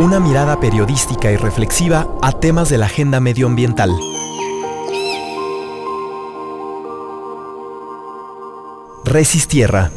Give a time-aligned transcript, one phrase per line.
[0.00, 3.90] Una mirada periodística y reflexiva a temas de la agenda medioambiental.
[9.04, 9.90] Resistierra.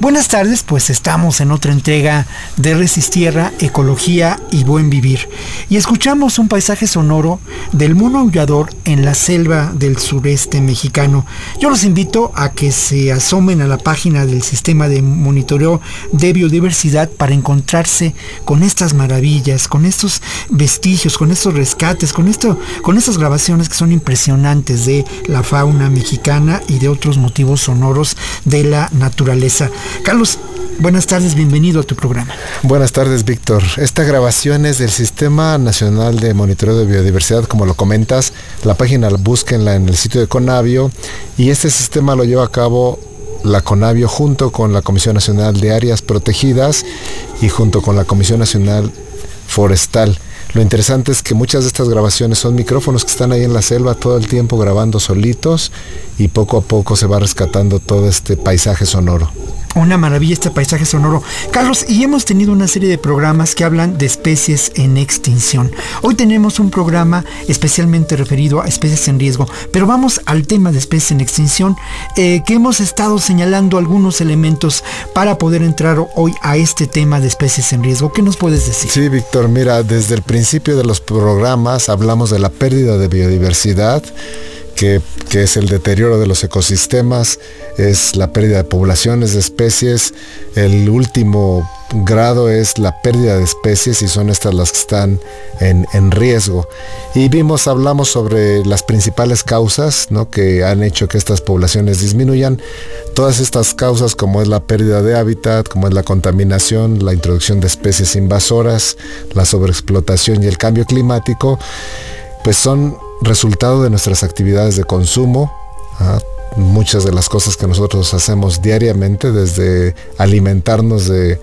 [0.00, 2.24] Buenas tardes, pues estamos en otra entrega
[2.56, 5.28] de Resistierra, Ecología y Buen Vivir.
[5.70, 7.40] Y escuchamos un paisaje sonoro
[7.72, 11.26] del mono aullador en la selva del sureste mexicano.
[11.60, 16.32] Yo los invito a que se asomen a la página del sistema de monitoreo de
[16.32, 18.14] biodiversidad para encontrarse
[18.46, 23.74] con estas maravillas, con estos vestigios, con estos rescates, con, esto, con estas grabaciones que
[23.74, 29.70] son impresionantes de la fauna mexicana y de otros motivos sonoros de la naturaleza.
[30.02, 30.38] Carlos,
[30.78, 32.32] buenas tardes, bienvenido a tu programa.
[32.62, 33.62] Buenas tardes, Víctor.
[33.76, 38.32] Esta grabación es del Sistema Nacional de Monitoreo de Biodiversidad, como lo comentas.
[38.64, 40.90] La página búsquenla en el sitio de Conavio
[41.36, 42.98] y este sistema lo lleva a cabo
[43.44, 46.84] la Conavio junto con la Comisión Nacional de Áreas Protegidas
[47.40, 48.92] y junto con la Comisión Nacional
[49.46, 50.18] Forestal.
[50.54, 53.62] Lo interesante es que muchas de estas grabaciones son micrófonos que están ahí en la
[53.62, 55.72] selva todo el tiempo grabando solitos
[56.16, 59.30] y poco a poco se va rescatando todo este paisaje sonoro.
[59.78, 61.22] Una maravilla este paisaje sonoro.
[61.52, 65.70] Carlos, y hemos tenido una serie de programas que hablan de especies en extinción.
[66.02, 70.78] Hoy tenemos un programa especialmente referido a especies en riesgo, pero vamos al tema de
[70.78, 71.76] especies en extinción,
[72.16, 74.82] eh, que hemos estado señalando algunos elementos
[75.14, 78.12] para poder entrar hoy a este tema de especies en riesgo.
[78.12, 78.90] ¿Qué nos puedes decir?
[78.90, 84.02] Sí, Víctor, mira, desde el principio de los programas hablamos de la pérdida de biodiversidad
[84.78, 85.00] que,
[85.32, 87.38] es el deterioro de los ecosistemas,
[87.76, 90.14] es la pérdida de poblaciones de especies,
[90.54, 91.68] el último
[92.04, 95.20] grado es la pérdida de especies y son estas las que están
[95.60, 96.68] en, riesgo.
[97.14, 100.30] Y vimos, hablamos sobre las principales causas ¿no?
[100.30, 102.60] que han hecho que estas poblaciones disminuyan.
[103.14, 107.60] Todas estas causas como es la pérdida de hábitat, como es la contaminación, la introducción
[107.60, 108.96] de especies invasoras,
[109.34, 111.58] la sobreexplotación y el cambio climático,
[112.48, 115.52] pues son resultado de nuestras actividades de consumo.
[115.98, 116.18] ¿ah?
[116.56, 121.38] Muchas de las cosas que nosotros hacemos diariamente, desde alimentarnos de,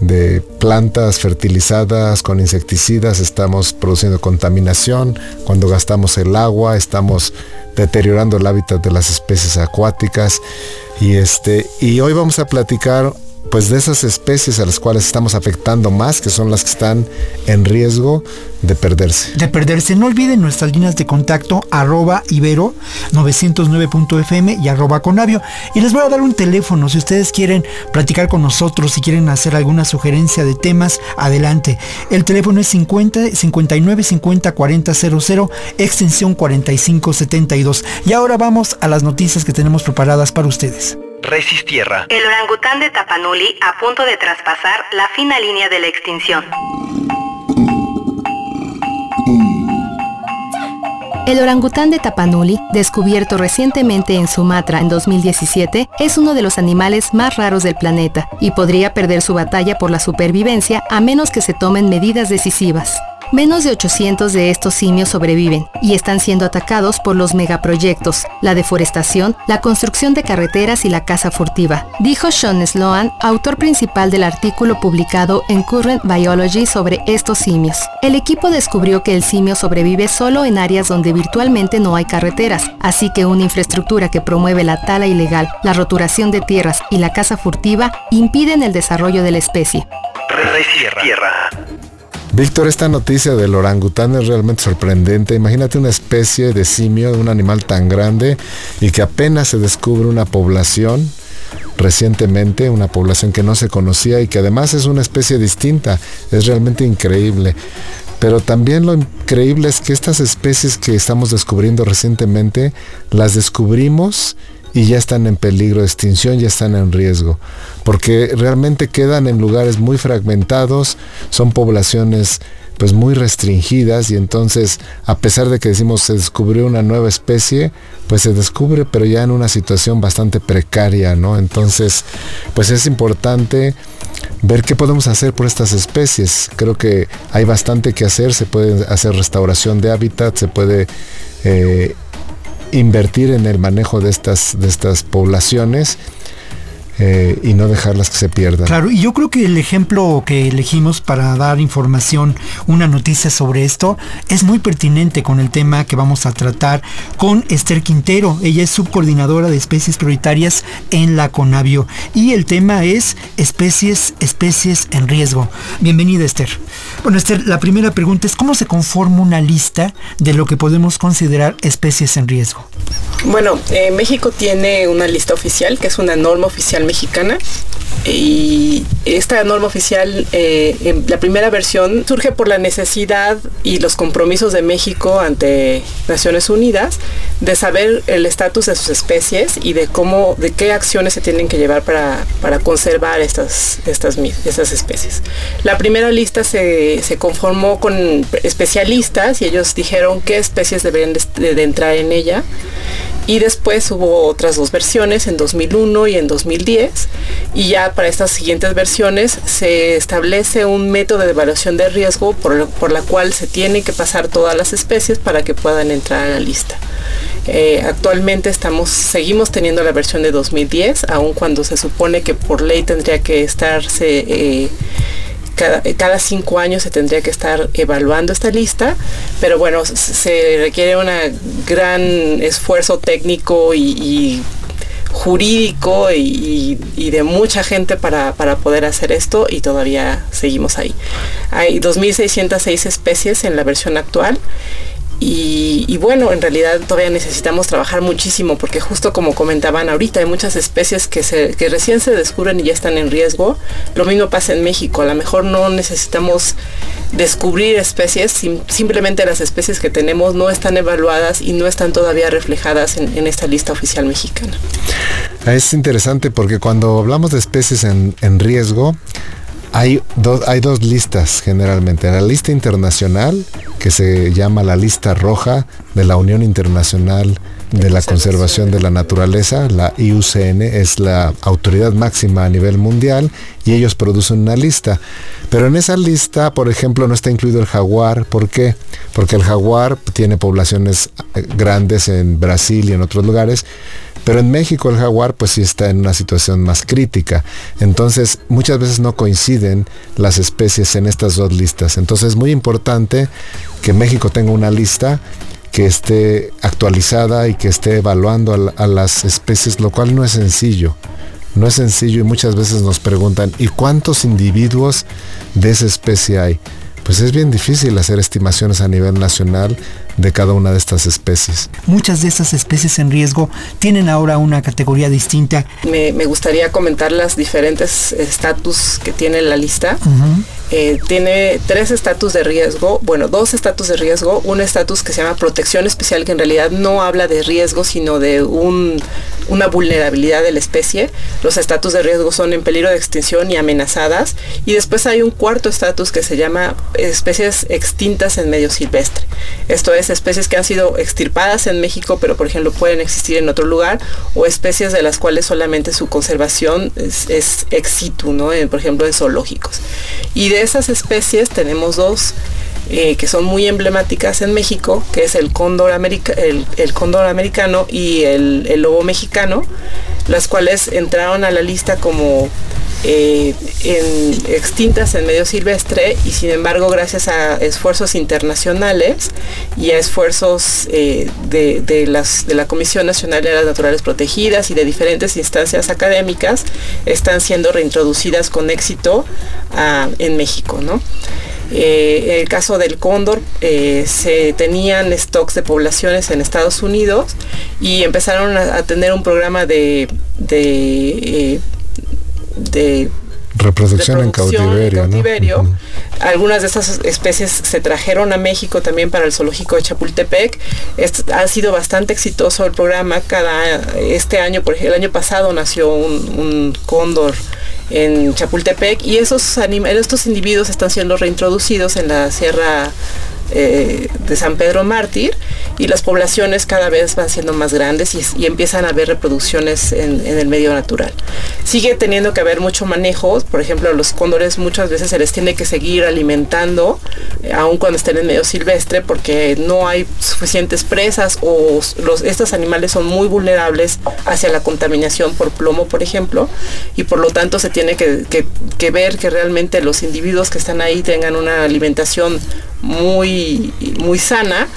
[0.00, 5.18] de plantas fertilizadas con insecticidas, estamos produciendo contaminación.
[5.44, 7.34] Cuando gastamos el agua, estamos
[7.76, 10.40] deteriorando el hábitat de las especies acuáticas.
[10.98, 13.12] Y, este, y hoy vamos a platicar
[13.50, 17.06] pues de esas especies a las cuales estamos afectando más, que son las que están
[17.46, 18.22] en riesgo
[18.62, 19.32] de perderse.
[19.36, 19.94] De perderse.
[19.96, 22.74] No olviden nuestras líneas de contacto arroba ibero
[23.12, 25.42] 909.fm y arroba conavio.
[25.74, 29.28] Y les voy a dar un teléfono si ustedes quieren platicar con nosotros, si quieren
[29.28, 31.78] hacer alguna sugerencia de temas, adelante.
[32.10, 37.84] El teléfono es 50 59 50 40 00 extensión 45 72.
[38.04, 40.98] Y ahora vamos a las noticias que tenemos preparadas para ustedes.
[41.26, 42.06] Resistierra.
[42.08, 46.44] El orangután de Tapanuli a punto de traspasar la fina línea de la extinción.
[51.26, 57.12] El orangután de Tapanuli, descubierto recientemente en Sumatra en 2017, es uno de los animales
[57.12, 61.42] más raros del planeta y podría perder su batalla por la supervivencia a menos que
[61.42, 62.96] se tomen medidas decisivas.
[63.32, 68.54] Menos de 800 de estos simios sobreviven y están siendo atacados por los megaproyectos, la
[68.54, 74.22] deforestación, la construcción de carreteras y la caza furtiva, dijo Sean Sloan, autor principal del
[74.22, 77.76] artículo publicado en Current Biology sobre estos simios.
[78.00, 82.70] El equipo descubrió que el simio sobrevive solo en áreas donde virtualmente no hay carreteras,
[82.80, 87.12] así que una infraestructura que promueve la tala ilegal, la roturación de tierras y la
[87.12, 89.88] caza furtiva impiden el desarrollo de la especie.
[92.36, 95.34] Víctor, esta noticia del orangután es realmente sorprendente.
[95.34, 98.36] Imagínate una especie de simio, un animal tan grande
[98.78, 101.10] y que apenas se descubre una población
[101.78, 105.98] recientemente, una población que no se conocía y que además es una especie distinta.
[106.30, 107.56] Es realmente increíble.
[108.18, 112.74] Pero también lo increíble es que estas especies que estamos descubriendo recientemente
[113.10, 114.36] las descubrimos
[114.76, 117.38] y ya están en peligro de extinción, ya están en riesgo,
[117.82, 120.98] porque realmente quedan en lugares muy fragmentados,
[121.30, 122.42] son poblaciones
[122.76, 127.72] pues muy restringidas y entonces a pesar de que decimos se descubrió una nueva especie,
[128.06, 131.38] pues se descubre pero ya en una situación bastante precaria, ¿no?
[131.38, 132.04] Entonces,
[132.52, 133.74] pues es importante
[134.42, 136.50] ver qué podemos hacer por estas especies.
[136.54, 140.86] Creo que hay bastante que hacer, se puede hacer restauración de hábitat, se puede
[141.44, 141.94] eh,
[142.72, 145.98] invertir en el manejo de estas, de estas poblaciones
[146.98, 148.66] eh, y no dejarlas que se pierdan.
[148.66, 153.64] Claro, y yo creo que el ejemplo que elegimos para dar información, una noticia sobre
[153.64, 153.98] esto,
[154.28, 156.82] es muy pertinente con el tema que vamos a tratar
[157.16, 158.38] con Esther Quintero.
[158.42, 164.88] Ella es subcoordinadora de especies prioritarias en la Conavio y el tema es especies, especies
[164.90, 165.48] en riesgo.
[165.80, 166.48] Bienvenida Esther.
[167.02, 170.98] Bueno Esther, la primera pregunta es ¿cómo se conforma una lista de lo que podemos
[170.98, 172.66] considerar especies en riesgo?
[173.24, 177.38] Bueno, eh, México tiene una lista oficial, que es una norma oficial mexicana.
[178.04, 183.96] Y esta norma oficial, eh, en la primera versión, surge por la necesidad y los
[183.96, 187.00] compromisos de México ante Naciones Unidas
[187.40, 191.48] de saber el estatus de sus especies y de cómo, de qué acciones se tienen
[191.48, 192.24] que llevar para,
[192.62, 195.22] conservar estas, estas, estas especies.
[195.64, 201.96] La primera lista se, conformó con especialistas y ellos dijeron qué especies deberían de entrar
[201.96, 202.44] en ella
[203.26, 207.08] y después hubo otras dos versiones en 2001 y en 2010
[207.54, 212.68] y ya para estas siguientes versiones se establece un método de evaluación de riesgo por,
[212.68, 216.30] por la cual se tienen que pasar todas las especies para que puedan entrar a
[216.30, 216.78] la lista.
[217.48, 222.60] Eh, actualmente estamos, seguimos teniendo la versión de 2010, aun cuando se supone que por
[222.60, 224.68] ley tendría que estarse eh,
[225.56, 228.96] cada, cinco años se tendría que estar evaluando esta lista,
[229.40, 231.08] pero bueno, se requiere un
[231.66, 232.02] gran
[232.42, 234.42] esfuerzo técnico y,
[235.10, 236.76] jurídico y,
[237.10, 240.94] de mucha gente para, para, poder hacer esto y todavía seguimos ahí.
[241.50, 244.38] Hay 2.606 especies en la versión actual
[245.18, 250.56] y, bueno, en realidad todavía necesitamos trabajar muchísimo porque justo como comentaban ahorita, hay muchas
[250.56, 253.56] especies que, se, que recién se descubren y ya están en riesgo.
[253.94, 255.02] Lo mismo pasa en México.
[255.02, 256.54] A lo mejor no necesitamos
[257.12, 258.32] descubrir especies,
[258.68, 263.46] simplemente las especies que tenemos no están evaluadas y no están todavía reflejadas en, esta
[263.46, 264.52] lista oficial mexicana.
[265.46, 268.96] Es interesante porque cuando hablamos de especies en riesgo,
[269.76, 270.02] hay,
[270.46, 272.10] hay dos listas generalmente.
[272.10, 273.44] La lista internacional,
[273.78, 277.38] que se llama la lista roja de la Unión Internacional
[277.72, 283.30] de la Conservación de la Naturaleza, la IUCN, es la autoridad máxima a nivel mundial
[283.64, 285.00] y ellos producen una lista.
[285.50, 288.24] Pero en esa lista, por ejemplo, no está incluido el jaguar.
[288.24, 288.76] ¿Por qué?
[289.14, 293.64] Porque el jaguar tiene poblaciones eh, grandes en Brasil y en otros lugares,
[294.24, 297.44] pero en México el jaguar pues sí está en una situación más crítica.
[297.80, 299.86] Entonces muchas veces no coinciden
[300.16, 301.96] las especies en estas dos listas.
[301.96, 303.28] Entonces es muy importante
[303.82, 305.20] que México tenga una lista
[305.76, 310.96] que esté actualizada y que esté evaluando a, las especies, lo cual no es sencillo.
[311.54, 315.04] No es sencillo y muchas veces nos preguntan, ¿y cuántos individuos
[315.52, 316.58] de esa especie hay?
[317.04, 319.76] Pues es bien difícil hacer estimaciones a nivel nacional
[320.16, 321.70] de cada una de estas especies.
[321.86, 325.66] Muchas de estas especies en riesgo tienen ahora una categoría distinta.
[325.84, 329.98] Me, gustaría comentar las diferentes estatus que tiene la lista.
[330.72, 335.22] Eh, tiene tres estatus de riesgo, bueno, dos estatus de riesgo, un estatus que se
[335.22, 340.50] llama protección especial, que en realidad no habla de riesgo, sino de una vulnerabilidad de
[340.50, 341.10] la especie.
[341.44, 344.34] Los estatus de riesgo son en peligro de extinción y amenazadas.
[344.64, 349.24] Y después hay un cuarto estatus que se llama especies extintas en medio silvestre.
[349.68, 353.48] Esto es especies que han sido extirpadas en México, pero por ejemplo pueden existir en
[353.48, 353.98] otro lugar,
[354.34, 358.50] o especies de las cuales solamente su conservación es, ex situ, ¿no?
[358.70, 359.80] por ejemplo en zoológicos.
[360.34, 362.34] Y de esas especies tenemos dos
[362.88, 368.22] eh, que son muy emblemáticas en México, que es el cóndor, el, cóndor americano y
[368.22, 369.64] el lobo mexicano,
[370.28, 372.48] las cuales entraron a la lista como
[373.04, 373.54] eh,
[374.48, 379.30] extintas en medio silvestre y sin embargo gracias a esfuerzos internacionales
[379.76, 384.84] y a esfuerzos eh, de, de la Comisión Nacional de las Naturales Protegidas y de
[384.84, 386.64] diferentes instancias académicas
[387.04, 389.24] están siendo reintroducidas con éxito
[389.72, 390.80] ah, en México.
[391.70, 397.36] Eh, en el caso del cóndor, se tenían stocks de poblaciones en Estados Unidos
[397.80, 400.08] y empezaron a, tener un programa de
[403.56, 405.68] reproducción, en cautiverio.
[406.20, 410.58] Algunas de estas especies se trajeron a México también para el zoológico de Chapultepec.
[411.32, 413.20] ha sido bastante exitoso el programa.
[413.20, 417.34] Cada este año, por ejemplo, el año pasado nació un, cóndor
[417.90, 422.90] en Chapultepec y esos estos individuos están siendo reintroducidos en la Sierra
[423.52, 425.36] eh, de San Pedro Mártir
[425.78, 430.26] y las poblaciones cada vez van siendo más grandes y, empiezan a haber reproducciones en,
[430.26, 431.12] el medio natural.
[431.64, 435.54] Sigue teniendo que haber mucho manejo, por ejemplo, los cóndores muchas veces se les tiene
[435.54, 436.98] que seguir alimentando,
[437.42, 441.80] eh, aun cuando estén en medio silvestre, porque no hay suficientes presas o
[442.24, 446.48] estos animales son muy vulnerables hacia la contaminación por plomo, por ejemplo,
[446.94, 451.02] y por lo tanto se tiene que ver que realmente los individuos que están ahí
[451.02, 452.40] tengan una alimentación
[452.82, 453.35] muy,
[453.98, 454.68] muy sana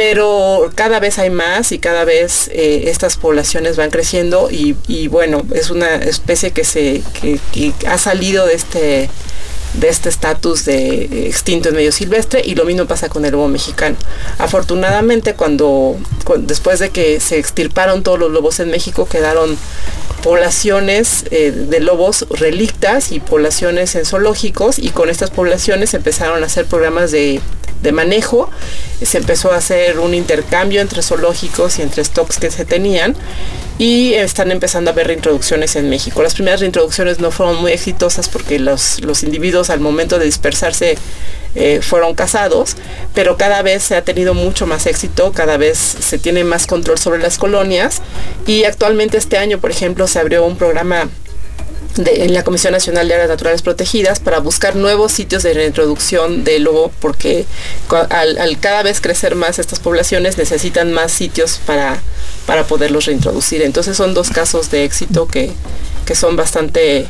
[0.00, 5.42] pero cada vez hay más y cada vez eh, estas poblaciones van creciendo y, bueno,
[5.54, 7.02] es una especie que se
[7.86, 9.10] ha salido de este
[9.74, 13.48] de este estatus de extinto en medio silvestre y lo mismo pasa con el lobo
[13.48, 13.96] mexicano.
[14.38, 15.96] Afortunadamente cuando
[16.38, 19.56] después de que se extirparon todos los lobos en México quedaron
[20.22, 26.46] poblaciones eh, de lobos relictas y poblaciones en zoológicos y con estas poblaciones empezaron a
[26.46, 27.40] hacer programas de,
[27.92, 28.50] manejo,
[29.06, 33.16] se empezó a hacer un intercambio entre zoológicos y entre stocks que se tenían
[33.78, 36.22] y están empezando a haber reintroducciones en México.
[36.22, 40.98] Las primeras reintroducciones no fueron muy exitosas porque los, los individuos al momento de dispersarse
[41.54, 42.76] eh, fueron casados,
[43.14, 46.98] pero cada vez se ha tenido mucho más éxito, cada vez se tiene más control
[46.98, 48.02] sobre las colonias
[48.46, 51.08] y actualmente este año, por ejemplo, se abrió un programa
[51.96, 56.58] en la Comisión Nacional de Áreas Naturales Protegidas para buscar nuevos sitios de reintroducción de
[56.58, 57.46] lobo porque
[57.88, 62.00] al, cada vez crecer más estas poblaciones necesitan más sitios para,
[62.46, 63.62] para poderlos reintroducir.
[63.62, 65.52] Entonces son dos casos de éxito que,
[66.06, 67.06] que son bastante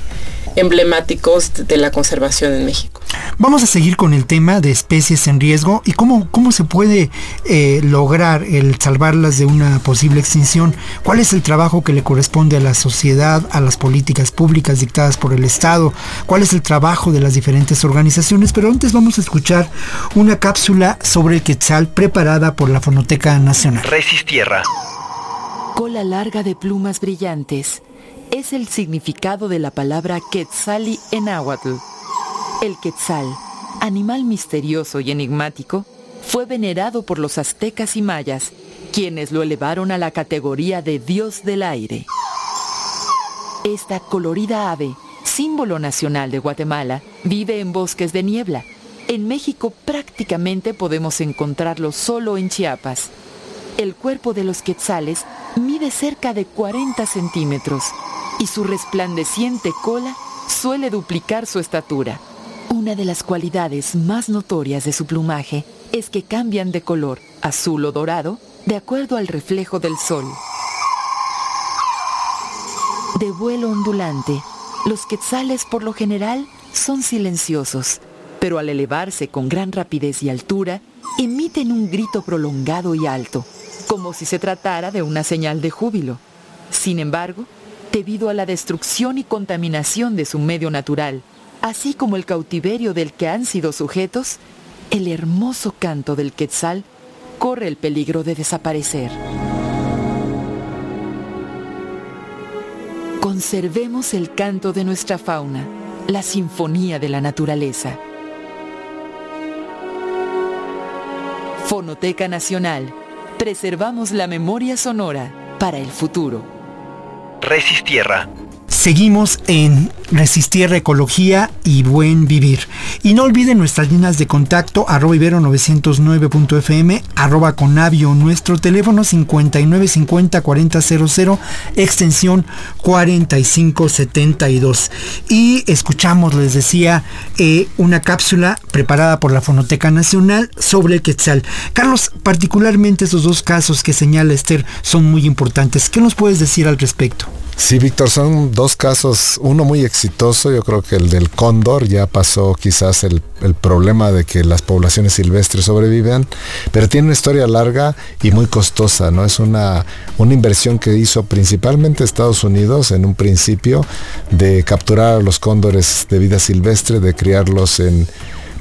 [0.57, 3.01] emblemáticos de la conservación en México.
[3.39, 7.11] Vamos a seguir con el tema de especies en riesgo y cómo, cómo se puede
[7.47, 10.75] eh, lograr el salvarlas de una posible extinción.
[11.03, 15.17] ¿Cuál es el trabajo que le corresponde a la sociedad, a las políticas públicas dictadas
[15.17, 15.93] por el Estado?
[16.27, 18.53] ¿Cuál es el trabajo de las diferentes organizaciones?
[18.53, 19.71] Pero antes vamos a escuchar
[20.15, 23.85] una cápsula sobre el quetzal preparada por la Fonoteca Nacional.
[23.85, 24.63] Resistierra.
[25.75, 27.83] Cola larga de plumas brillantes
[28.31, 31.75] es el significado de la palabra Quetzali en náhuatl.
[32.63, 33.27] El Quetzal,
[33.81, 35.85] animal misterioso y enigmático,
[36.23, 38.53] fue venerado por los aztecas y mayas,
[38.93, 42.07] quienes lo elevaron a la categoría de dios del aire.
[43.65, 44.95] Esta colorida ave,
[45.25, 48.65] símbolo nacional de Guatemala, vive en bosques de niebla.
[49.09, 53.11] En México prácticamente podemos encontrarlo solo en Chiapas.
[53.81, 55.25] El cuerpo de los quetzales
[55.57, 57.85] mide cerca de 40 centímetros
[58.39, 60.15] y su resplandeciente cola
[60.51, 62.21] suele duplicar su estatura.
[62.69, 67.87] Una de las cualidades más notorias de su plumaje es que cambian de color azul
[67.87, 70.27] o dorado de acuerdo al reflejo del sol.
[73.19, 74.43] De vuelo ondulante,
[74.85, 78.03] los quetzales por lo general son silenciosos,
[78.41, 80.83] pero al elevarse con gran rapidez y altura,
[81.19, 83.43] emiten un grito prolongado y alto,
[83.91, 86.17] como si se tratara de una señal de júbilo.
[86.71, 87.45] Sin embargo,
[87.91, 91.23] debido a la destrucción y contaminación de su medio natural,
[91.61, 94.37] así como el cautiverio del que han sido sujetos,
[94.93, 96.85] el hermoso canto del quetzal
[97.41, 99.11] corre el peligro de desaparecer.
[103.21, 105.67] Conservemos el canto de nuestra fauna,
[106.07, 107.99] la sinfonía de la naturaleza.
[111.67, 112.95] Fonoteca Nacional.
[113.41, 116.45] Preservamos la memoria sonora para el futuro.
[117.41, 118.29] Resistierra.
[118.81, 122.61] Seguimos en Resistierra Ecología y Buen Vivir.
[123.03, 131.39] Y no olviden nuestras líneas de contacto, arroba ibero909.fm, arroba conavio, nuestro teléfono 5950-4000,
[131.77, 132.47] extensión
[132.79, 134.91] 4572.
[135.29, 137.05] Y escuchamos, les decía,
[137.37, 141.43] eh, una cápsula preparada por la Fonoteca Nacional sobre el Quetzal.
[141.75, 145.91] Carlos, particularmente esos dos casos que señala Esther son muy importantes.
[145.91, 147.27] ¿Qué nos puedes decir al respecto?
[147.61, 152.07] Sí, Víctor, son dos casos, uno muy exitoso, yo creo que el del cóndor ya
[152.07, 153.23] pasó quizás el,
[153.61, 156.27] problema de que las poblaciones silvestres sobreviven,
[156.73, 159.25] pero tiene una historia larga y muy costosa, ¿no?
[159.25, 159.87] Es una,
[160.19, 163.85] una inversión que hizo principalmente Estados Unidos en un principio
[164.31, 168.07] de capturar a los cóndores de vida silvestre, de criarlos en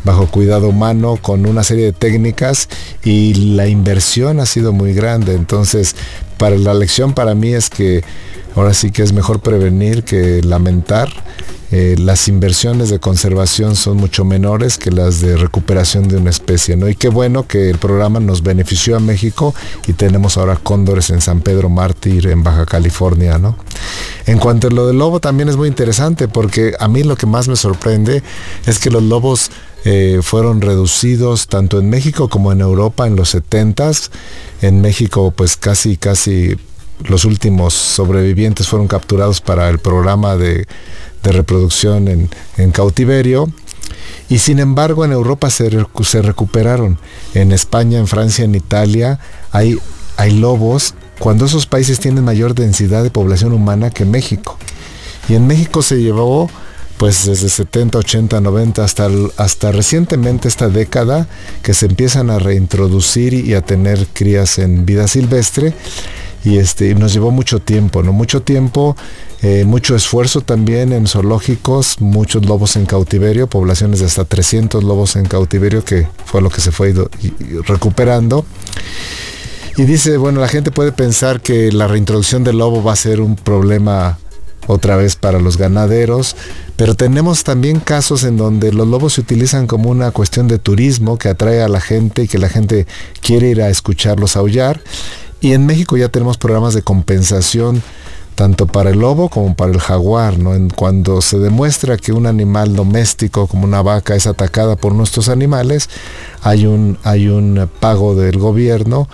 [0.03, 2.69] bajo cuidado humano con una serie de técnicas
[3.03, 5.33] y la inversión ha sido muy grande.
[5.33, 5.95] Entonces,
[6.37, 8.03] para la lección para mí es que
[8.55, 11.09] ahora sí que es mejor prevenir que lamentar
[11.71, 16.75] eh, las inversiones de conservación son mucho menores que las de recuperación de una especie,
[16.75, 16.89] ¿no?
[16.89, 19.53] Y qué bueno que el programa nos benefició a México
[19.85, 23.55] y tenemos ahora cóndores en San Pedro Mártir, en Baja California, ¿no?
[24.25, 27.27] En cuanto a lo del lobo también es muy interesante porque a mí lo que
[27.27, 28.23] más me sorprende
[28.65, 29.51] es que los lobos
[29.85, 34.09] eh, fueron reducidos tanto en México como en Europa en los 70s.
[34.61, 36.57] En México pues casi casi
[37.07, 40.67] los últimos sobrevivientes fueron capturados para el programa de,
[41.23, 42.07] reproducción
[42.57, 43.49] en, cautiverio.
[44.29, 45.69] Y sin embargo en Europa se,
[46.03, 46.99] se, recuperaron.
[47.33, 49.19] En España, en Francia, en Italia
[49.51, 49.77] hay,
[50.17, 54.57] hay lobos cuando esos países tienen mayor densidad de población humana que México.
[55.27, 56.49] Y en México se llevó
[56.99, 61.29] pues desde 70, 80, 90 hasta, hasta recientemente esta década
[61.63, 65.73] que se empiezan a reintroducir y a tener crías en vida silvestre
[66.43, 68.11] y este nos llevó mucho tiempo, ¿no?
[68.11, 68.97] Mucho tiempo,
[69.41, 75.15] eh, mucho esfuerzo también en zoológicos, muchos lobos en cautiverio, poblaciones de hasta 300 lobos
[75.15, 76.93] en cautiverio, que fue lo que se fue
[77.65, 78.45] recuperando.
[79.77, 83.21] Y dice, bueno, la gente puede pensar que la reintroducción del lobo va a ser
[83.21, 84.19] un problema
[84.69, 86.35] otra vez para los ganaderos,
[86.75, 91.17] pero tenemos también casos en donde los lobos se utilizan como una cuestión de turismo
[91.17, 92.85] que atrae a la gente y que la gente
[93.21, 94.79] quiere ir a escucharlos aullar
[95.41, 97.81] y en México ya tenemos programas de compensación
[98.35, 100.53] tanto para el lobo como para el jaguar, ¿no?
[100.53, 105.29] En cuando se demuestra que un animal doméstico como una vaca es atacada por nuestros
[105.29, 105.89] animales,
[106.41, 109.09] hay un, hay un pago del gobierno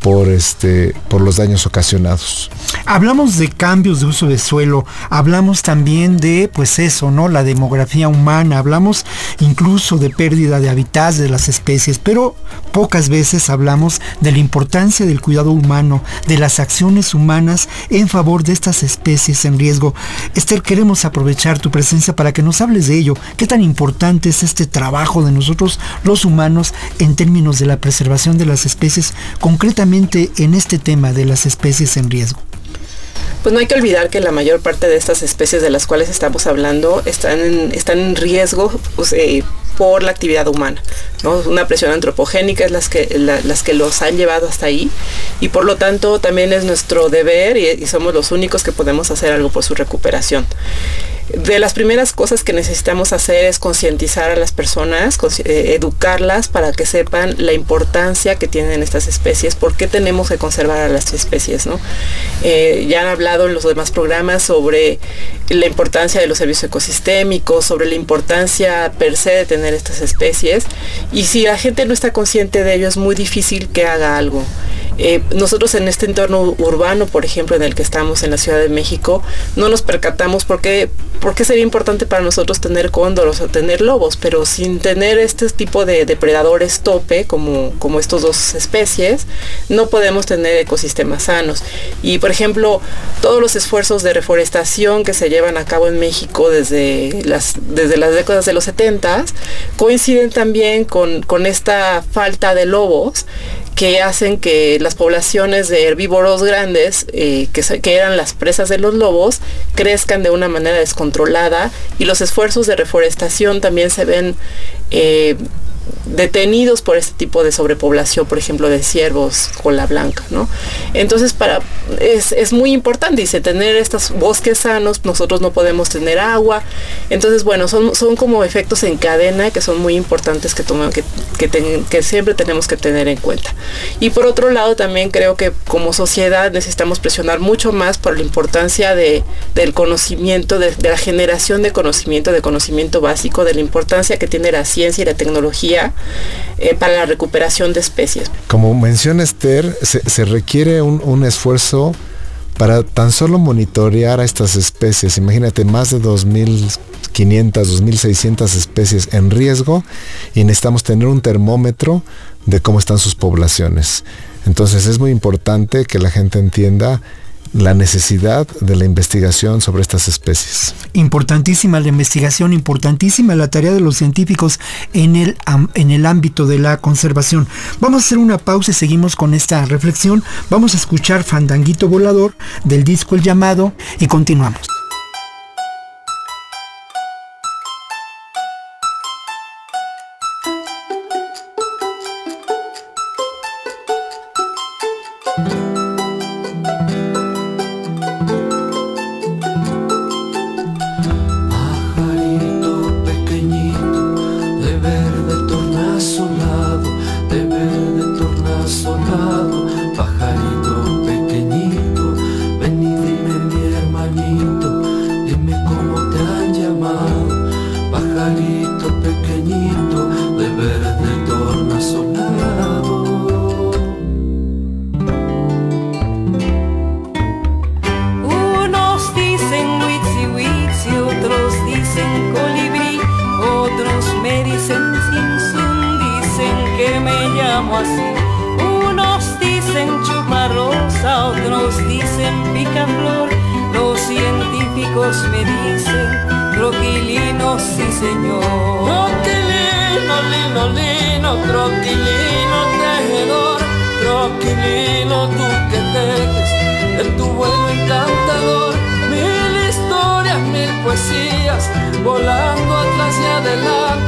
[0.00, 2.50] por, este, por los daños ocasionados.
[2.86, 7.28] Hablamos de cambios de uso de suelo, hablamos también de, pues eso, ¿no?
[7.28, 9.04] La demografía humana, hablamos
[9.40, 12.36] incluso de pérdida de hábitats de las especies, pero
[12.72, 18.44] pocas veces hablamos de la importancia del cuidado humano, de las acciones humanas en favor
[18.44, 19.94] de estas especies en riesgo.
[20.34, 23.14] Esther, queremos aprovechar tu presencia para que nos hables de ello.
[23.36, 28.38] ¿Qué tan importante es este trabajo de nosotros los humanos en términos de la preservación
[28.38, 32.40] de las especies, concretamente en este tema de las especies en riesgo?
[33.42, 36.08] Pues no hay que olvidar que la mayor parte de estas especies de las cuales
[36.08, 39.44] estamos hablando están en, riesgo pues, eh,
[39.76, 40.82] por la actividad humana.
[41.46, 44.90] Una presión antropogénica es las que, las que los han llevado hasta ahí
[45.40, 49.32] y por lo tanto también es nuestro deber y somos los únicos que podemos hacer
[49.32, 50.46] algo por su recuperación
[51.34, 56.72] de las primeras cosas que necesitamos hacer es concientizar a las personas, eh, educarlas para
[56.72, 61.12] que sepan la importancia que tienen estas especies, por qué tenemos que conservar a las
[61.12, 61.66] especies.
[61.66, 61.78] ¿no?
[62.42, 64.98] Eh, ya han hablado en los demás programas sobre
[65.50, 70.64] la importancia de los servicios ecosistémicos, sobre la importancia per se de tener estas especies
[71.12, 74.42] y si la gente no está consciente de ello es muy difícil que haga algo.
[74.98, 78.58] Eh, nosotros en este entorno urbano, por ejemplo, en el que estamos en la Ciudad
[78.58, 79.22] de México,
[79.56, 84.16] no nos percatamos porque ¿por qué sería importante para nosotros tener cóndoros o tener lobos?
[84.16, 89.26] Pero sin tener este tipo de depredadores tope, como, como estos dos especies,
[89.68, 91.62] no podemos tener ecosistemas sanos.
[92.02, 92.80] Y por ejemplo,
[93.20, 97.96] todos los esfuerzos de reforestación que se llevan a cabo en México desde las, desde
[97.96, 99.24] las décadas de los 70
[99.76, 103.26] coinciden también con, con esta falta de lobos
[103.78, 108.92] que hacen que las poblaciones de herbívoros grandes, eh, que, eran las presas de los
[108.92, 109.38] lobos,
[109.76, 114.34] crezcan de una manera descontrolada y los esfuerzos de reforestación también se ven
[114.90, 115.36] eh,
[116.06, 120.48] detenidos por este tipo de sobrepoblación, por ejemplo, de ciervos cola blanca, ¿no?
[120.94, 121.60] Entonces, para,
[122.00, 126.62] es, muy importante, dice, tener estos bosques sanos, nosotros no podemos tener agua.
[127.10, 130.64] Entonces, bueno, son, son como efectos en cadena que son muy importantes que,
[131.38, 133.54] que, que, siempre tenemos que tener en cuenta.
[134.00, 138.22] Y por otro lado, también creo que como sociedad necesitamos presionar mucho más por la
[138.22, 139.22] importancia de,
[139.54, 144.52] del conocimiento, de la generación de conocimiento, de conocimiento básico, de la importancia que tiene
[144.52, 145.77] la ciencia y la tecnología
[146.58, 148.30] eh, para la recuperación de especies.
[148.46, 151.92] Como menciona Esther, se, requiere un, esfuerzo
[152.56, 155.16] para tan solo monitorear a estas especies.
[155.18, 159.84] Imagínate, más de 2.500, 2.600 especies en riesgo
[160.34, 162.02] y necesitamos tener un termómetro
[162.46, 164.04] de cómo están sus poblaciones.
[164.46, 167.02] Entonces es muy importante que la gente entienda
[167.52, 170.74] la necesidad de la investigación sobre estas especies.
[170.92, 174.60] Importantísima la investigación, importantísima la tarea de los científicos
[174.92, 175.36] en el,
[175.74, 177.46] en el ámbito de la conservación.
[177.80, 180.22] Vamos a hacer una pausa y seguimos con esta reflexión.
[180.50, 182.34] Vamos a escuchar Fandanguito Volador
[182.64, 184.60] del disco El Llamado y continuamos.
[263.48, 264.07] Atrás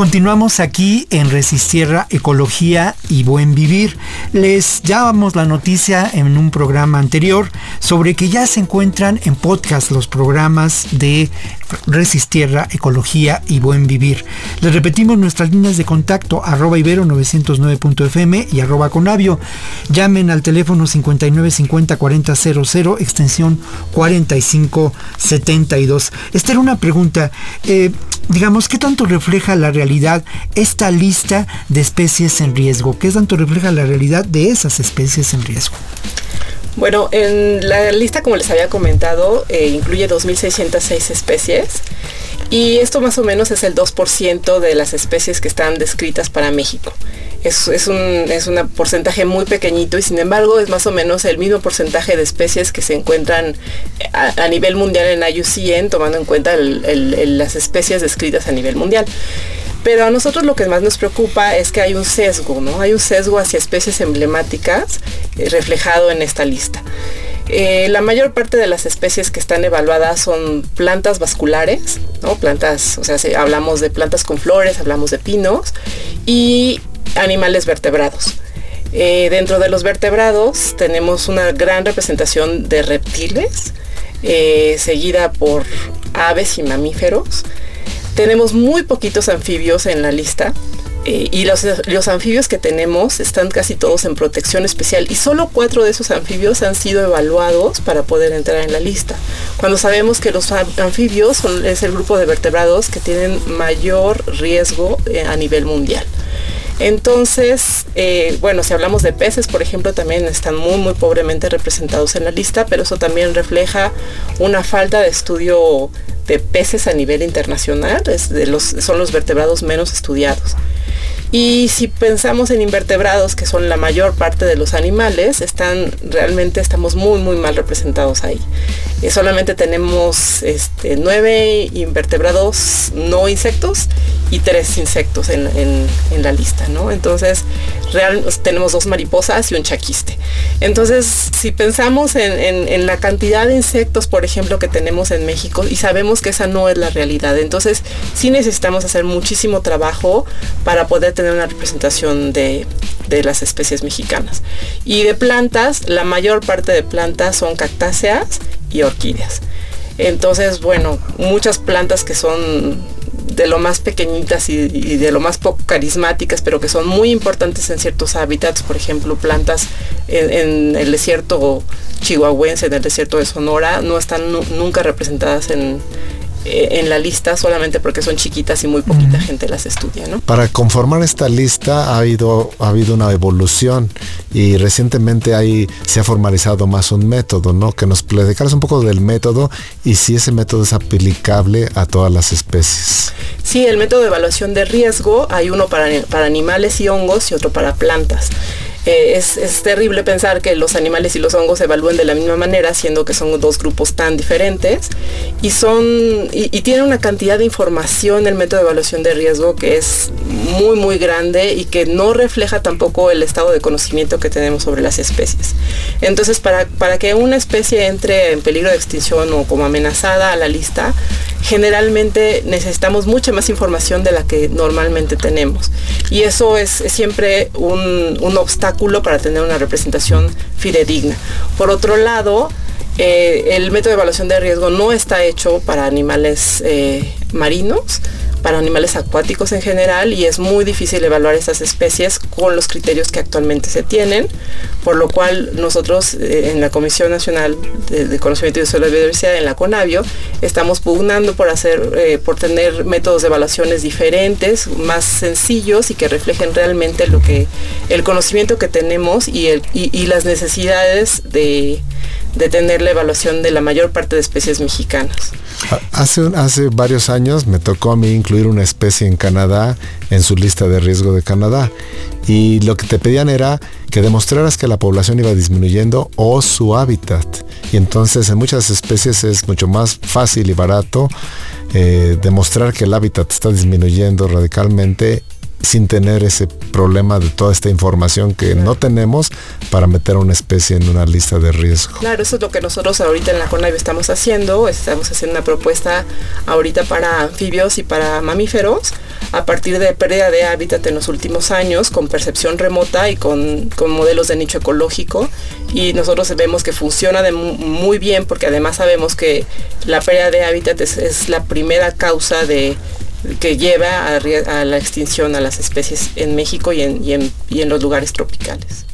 [0.00, 3.98] continuamos aquí en Resistierra, Ecología y Buen Vivir.
[4.32, 9.90] Les dábamos la noticia en un programa anterior sobre que ya se encuentran en podcast
[9.90, 11.28] los programas de
[11.86, 14.24] Resistierra, Ecología y Buen Vivir.
[14.62, 19.38] Les repetimos nuestras líneas de contacto arroba ibero 909.fm y arroba conavio.
[19.90, 23.60] Llamen al teléfono 5950 4000 extensión
[23.92, 26.10] 4572.
[26.32, 27.30] Esta era una pregunta.
[27.64, 27.92] eh,
[28.30, 32.98] digamos, ¿qué tanto refleja la realidad esta lista de especies en riesgo?
[32.98, 35.76] ¿Qué tanto refleja la realidad de esas especies en riesgo?
[36.76, 41.82] Bueno, en la lista, como les había comentado, eh, incluye 2.606 especies
[42.50, 46.52] y esto más o menos es el 2% de las especies que están descritas para
[46.52, 46.92] México.
[47.42, 51.24] Es, es un es un porcentaje muy pequeñito y sin embargo es más o menos
[51.24, 53.56] el mismo porcentaje de especies que se encuentran
[54.12, 59.06] a, a nivel mundial en IUCN, tomando en cuenta las especies descritas a nivel mundial.
[59.82, 62.82] Pero a nosotros lo que más nos preocupa es que hay un sesgo, ¿no?
[62.82, 65.00] Hay un sesgo hacia especies emblemáticas
[65.38, 66.82] eh, reflejado en esta lista.
[67.48, 72.34] Eh, la mayor parte de las especies que están evaluadas son plantas vasculares, ¿no?
[72.36, 75.72] Plantas, o sea, se- hablamos de plantas con flores, hablamos de pinos
[76.26, 76.82] y
[77.16, 78.34] animales vertebrados.
[78.92, 83.72] Eh, dentro de los vertebrados tenemos una gran representación de reptiles,
[84.22, 85.64] eh, seguida por
[86.12, 87.44] aves y mamíferos.
[88.14, 90.52] Tenemos muy poquitos anfibios en la lista,
[91.06, 95.48] Eh, y los, los, anfibios que tenemos están casi todos en protección especial y solo
[95.50, 99.16] cuatro de esos anfibios han sido evaluados para poder entrar en la lista.
[99.56, 104.98] Cuando sabemos que los anfibios son, es el grupo de vertebrados que tienen mayor riesgo
[105.26, 106.04] a nivel mundial.
[106.80, 112.16] Entonces, eh, bueno, si hablamos de peces, por ejemplo, también están muy, muy pobremente representados
[112.16, 113.92] en la lista, pero eso también refleja
[114.38, 115.90] una falta de estudio
[116.26, 118.02] de peces a nivel internacional,
[118.58, 120.56] son los vertebrados menos estudiados.
[121.32, 126.60] Y si pensamos en invertebrados, que son la mayor parte de los animales, están realmente
[126.60, 128.40] estamos muy muy mal representados ahí.
[129.02, 133.88] Eh, solamente tenemos este, nueve invertebrados no insectos
[134.30, 135.88] y tres insectos en,
[136.22, 136.90] la lista, ¿no?
[136.90, 137.44] Entonces,
[137.92, 140.18] real, tenemos dos mariposas y un chaquiste.
[140.60, 145.76] Entonces, si pensamos en, la cantidad de insectos, por ejemplo, que tenemos en México, y
[145.76, 147.82] sabemos que esa no es la realidad, entonces
[148.14, 150.24] sí necesitamos hacer muchísimo trabajo
[150.64, 152.66] para poder tener una representación de,
[153.22, 154.42] las especies mexicanas.
[154.84, 158.38] Y de plantas, la mayor parte de plantas son cactáceas
[158.70, 159.40] y orquídeas.
[159.98, 162.82] Entonces, bueno, muchas plantas que son
[163.34, 167.68] de lo más pequeñitas y, de lo más poco carismáticas, pero que son muy importantes
[167.70, 169.66] en ciertos hábitats, por ejemplo, plantas
[170.08, 171.62] en, el desierto
[172.00, 175.80] chihuahuense, en el desierto de Sonora, no están nunca representadas en,
[176.44, 180.06] en la lista solamente porque son chiquitas y muy poquita gente las estudia.
[180.06, 180.20] ¿no?
[180.20, 183.90] Para conformar esta lista ha habido, ha habido una evolución
[184.32, 187.72] y recientemente ahí se ha formalizado más un método, ¿no?
[187.72, 189.50] Que nos platicaras un poco del método
[189.84, 193.12] y si ese método es aplicable a todas las especies.
[193.42, 197.34] Sí, el método de evaluación de riesgo, hay uno para, para animales y hongos y
[197.34, 198.30] otro para plantas.
[198.86, 202.36] Eh, es, terrible pensar que los animales y los hongos se evalúen de la misma
[202.36, 204.88] manera, siendo que son dos grupos tan diferentes
[205.42, 209.76] y son y, tienen una cantidad de información el método de evaluación de riesgo que
[209.76, 210.10] es
[210.58, 214.80] muy muy grande y que no refleja tampoco el estado de conocimiento que tenemos sobre
[214.80, 215.54] las especies.
[216.00, 220.36] Entonces, para, para que una especie entre en peligro de extinción o como amenazada a
[220.36, 220.94] la lista,
[221.42, 225.70] generalmente necesitamos mucha más información de la que normalmente tenemos.
[226.10, 228.69] Y eso es, siempre un, obstáculo
[229.02, 231.16] para tener una representación fidedigna.
[231.56, 232.48] Por otro lado,
[232.98, 238.00] eh, el método de evaluación de riesgo no está hecho para animales eh, marinos,
[238.42, 243.10] para animales acuáticos en general y es muy difícil evaluar estas especies con los criterios
[243.10, 244.28] que actualmente se tienen,
[244.84, 247.56] por lo cual nosotros eh, en la Comisión Nacional
[247.88, 250.02] de, Conocimiento y Uso de la Biodiversidad, en la CONAVIO,
[250.42, 256.08] estamos pugnando por hacer, eh, por tener métodos de evaluaciones diferentes, más sencillos y que
[256.08, 257.46] reflejen realmente lo que,
[257.88, 261.82] el conocimiento que tenemos y, el, y las necesidades de
[262.34, 265.32] de tener la evaluación de la mayor parte de especies mexicanas.
[265.92, 269.76] Hace, hace varios años me tocó a mí incluir una especie en Canadá
[270.10, 271.70] en su lista de riesgo de Canadá
[272.26, 276.76] y lo que te pedían era que demostraras que la población iba disminuyendo o su
[276.76, 277.26] hábitat.
[277.72, 281.08] Y entonces en muchas especies es mucho más fácil y barato
[281.74, 285.22] eh, demostrar que el hábitat está disminuyendo radicalmente
[285.62, 289.30] sin tener ese problema de toda esta información que no tenemos
[289.70, 291.98] para meter a una especie en una lista de riesgo.
[291.98, 294.68] Claro, eso es lo que nosotros ahorita en la CONAVI estamos haciendo.
[294.68, 296.04] Estamos haciendo una propuesta
[296.46, 298.92] ahorita para anfibios y para mamíferos
[299.32, 303.70] a partir de pérdida de hábitat en los últimos años con percepción remota y con,
[303.86, 305.28] modelos de nicho ecológico.
[305.72, 309.44] Y nosotros vemos que funciona de muy bien porque además sabemos que
[309.86, 312.76] la pérdida de hábitat es la primera causa de
[313.38, 318.86] que lleva a, la extinción a las especies en México y en, los lugares tropicales.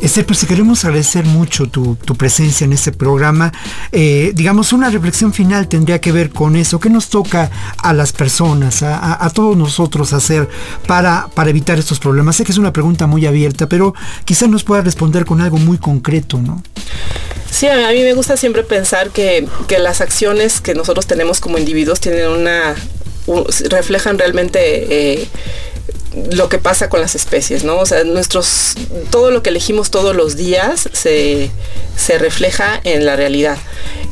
[0.00, 3.52] Esther, pues te queremos agradecer mucho tu, presencia en este programa.
[3.92, 6.78] Eh, digamos, una reflexión final tendría que ver con eso.
[6.78, 10.48] ¿Qué nos toca a las personas, a, todos nosotros hacer
[10.86, 12.36] para, para, evitar estos problemas?
[12.36, 15.78] Sé que es una pregunta muy abierta, pero quizás nos pueda responder con algo muy
[15.78, 16.62] concreto, ¿no?
[17.50, 21.56] Sí, a mí me gusta siempre pensar que, que las acciones que nosotros tenemos como
[21.56, 22.74] individuos tienen una,
[23.70, 25.28] reflejan realmente eh,
[26.32, 27.78] lo que pasa con las especies, ¿no?
[27.78, 28.74] O sea, nuestros,
[29.10, 31.50] todo lo que elegimos todos los días se,
[32.18, 33.58] refleja en la realidad.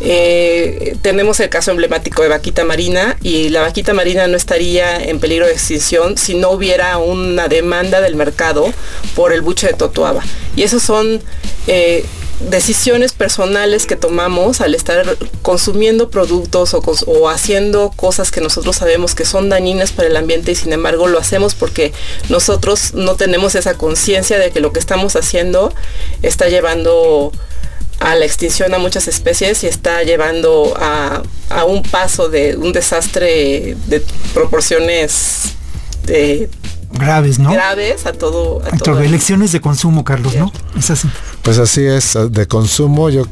[0.00, 5.20] Eh, tenemos el caso emblemático de vaquita marina y la vaquita marina no estaría en
[5.20, 8.72] peligro de extinción si no hubiera una demanda del mercado
[9.14, 10.22] por el buche de Totuaba.
[10.56, 11.22] Y esos son
[11.68, 12.04] eh,
[12.50, 19.24] decisiones personales que tomamos al estar consumiendo productos o, haciendo cosas que nosotros sabemos que
[19.24, 21.92] son dañinas para el ambiente y sin embargo lo hacemos porque
[22.28, 25.72] nosotros no tenemos esa conciencia de que lo que estamos haciendo
[26.22, 27.32] está llevando
[28.00, 32.72] a la extinción a muchas especies y está llevando a, a un paso de un
[32.72, 34.02] desastre de
[34.34, 35.54] proporciones
[36.04, 36.48] de
[36.92, 37.52] graves, ¿no?
[37.52, 38.62] Graves a todo.
[38.64, 40.52] A todo elecciones de consumo, Carlos, ¿no?
[40.78, 41.08] Es así.
[41.42, 43.10] Pues así es, de consumo.
[43.10, 43.24] Yo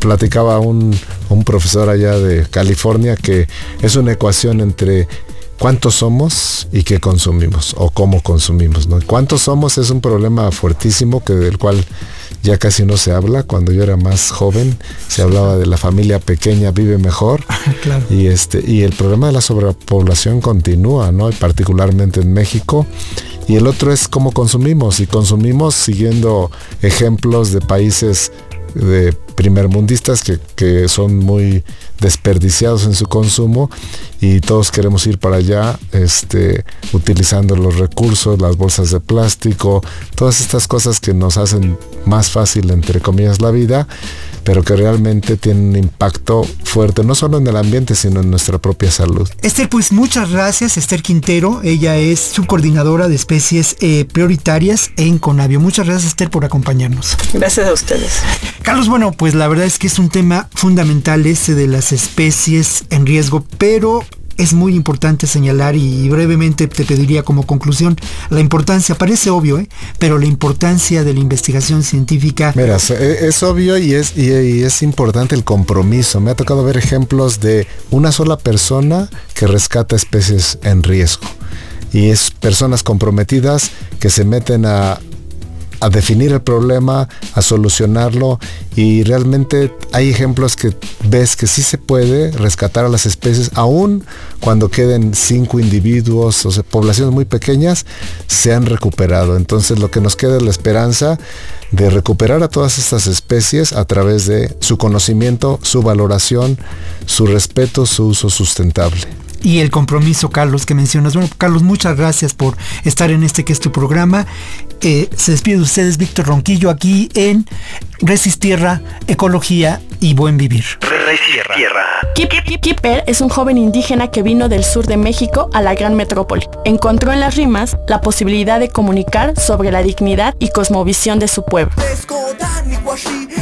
[0.00, 3.48] platicaba un, un profesor allá de California que
[3.82, 5.08] es una ecuación entre
[5.60, 8.88] cuántos somos y qué consumimos o cómo consumimos.
[8.88, 8.98] ¿no?
[9.06, 11.84] Cuántos somos es un problema fuertísimo que del cual
[12.42, 13.42] ya casi no se habla.
[13.42, 14.76] Cuando yo era más joven
[15.08, 17.44] se hablaba de la familia pequeña vive mejor.
[18.10, 21.30] Y este y el problema de la sobrepoblación continúa, ¿no?
[21.30, 22.86] particularmente en México.
[23.48, 26.50] Y el otro es cómo consumimos y consumimos siguiendo
[26.82, 28.32] ejemplos de países
[28.74, 31.64] de primermundistas que, que son muy
[32.00, 33.70] desperdiciados en su consumo
[34.20, 39.82] y todos queremos ir para allá este, utilizando los recursos, las bolsas de plástico,
[40.14, 43.86] todas estas cosas que nos hacen más fácil, entre comillas, la vida,
[44.50, 48.58] pero que realmente tienen un impacto fuerte, no solo en el ambiente, sino en nuestra
[48.58, 49.30] propia salud.
[49.42, 55.60] Esther, pues muchas gracias, Esther Quintero, ella es subcoordinadora de especies eh, prioritarias en Conavio.
[55.60, 57.16] Muchas gracias, Esther, por acompañarnos.
[57.32, 58.22] Gracias a ustedes.
[58.62, 62.86] Carlos, bueno, pues la verdad es que es un tema fundamental ese de las especies
[62.90, 64.04] en riesgo, pero
[64.40, 67.96] es muy importante señalar y brevemente te pediría como conclusión
[68.30, 69.68] la importancia, parece obvio, ¿eh?
[69.98, 72.54] pero la importancia de la investigación científica.
[72.56, 76.20] Mira, es, obvio y es, y, es importante el compromiso.
[76.20, 81.26] Me ha tocado ver ejemplos de una sola persona que rescata especies en riesgo.
[81.92, 85.00] Y es personas comprometidas que se meten a,
[85.80, 88.38] a definir el problema, a solucionarlo
[88.76, 94.04] y realmente hay ejemplos que ves que sí se puede rescatar a las especies, aún
[94.40, 97.86] cuando queden cinco individuos o sea, poblaciones muy pequeñas,
[98.26, 99.36] se han recuperado.
[99.36, 101.18] Entonces lo que nos queda es la esperanza
[101.72, 106.58] de recuperar a todas estas especies a través de su conocimiento, su valoración,
[107.06, 109.06] su respeto, su uso sustentable
[109.42, 111.14] y el compromiso, Carlos, que mencionas.
[111.14, 114.26] Bueno, Carlos, muchas gracias por estar en este que es tu programa.
[114.80, 117.46] Eh, se despide de ustedes Víctor Ronquillo aquí en
[118.00, 120.64] Resistierra, Ecología y Buen Vivir.
[120.80, 121.90] Resistierra.
[122.60, 126.46] Kipper es un joven indígena que vino del sur de México a la gran metrópoli.
[126.64, 131.44] Encontró en las rimas la posibilidad de comunicar sobre la dignidad y cosmovisión de su
[131.44, 131.74] pueblo.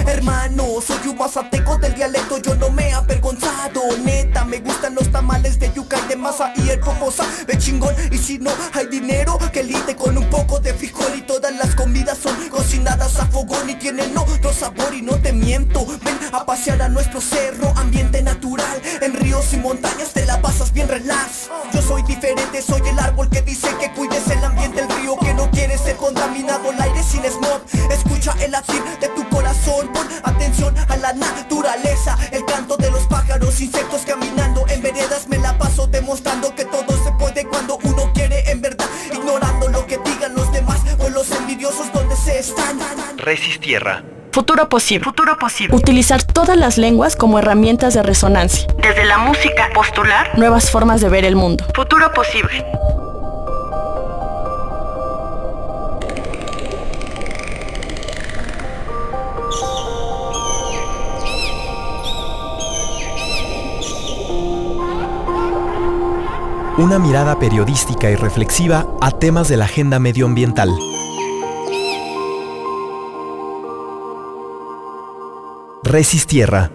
[0.07, 5.11] Hermano, soy un mazateco del dialecto, yo no me he avergonzado, neta, me gustan los
[5.13, 5.58] tamales
[5.96, 7.12] y de masa y el popo
[7.46, 11.12] de chingón, y si no hay dinero, que lite con un poco de frijol.
[11.16, 14.94] Y todas las comidas son cocinadas a fogón y tienen otro sabor.
[14.94, 19.57] Y no te miento, ven a pasear a nuestro cerro, ambiente natural, en ríos y
[19.57, 23.90] montañas te la pasas bien relax, yo soy diferente, soy el árbol que dice que
[23.92, 28.35] cuides el ambiente, el río que no quiere ser contaminado, el aire sin smog, escucha
[28.42, 33.61] el latir de tu corazón, pon atención a la naturaleza, el canto de los pájaros,
[33.61, 38.51] insectos caminando en veredas, me la paso demostrando que todo se puede cuando uno quiere
[38.51, 42.79] en verdad, ignorando lo que digan los demás o los envidiosos donde se están.
[43.17, 44.03] Resistierra.
[44.33, 45.05] Futuro posible.
[45.05, 45.77] Futuro posible.
[45.77, 48.67] Utilizar todas las lenguas como herramientas de resonancia.
[48.83, 51.64] Desde la música, postular nuevas formas de ver el mundo.
[51.75, 52.64] Futuro posible.
[66.79, 70.71] Una mirada periodística y reflexiva a temas de la agenda medioambiental.
[75.83, 76.71] Resistierra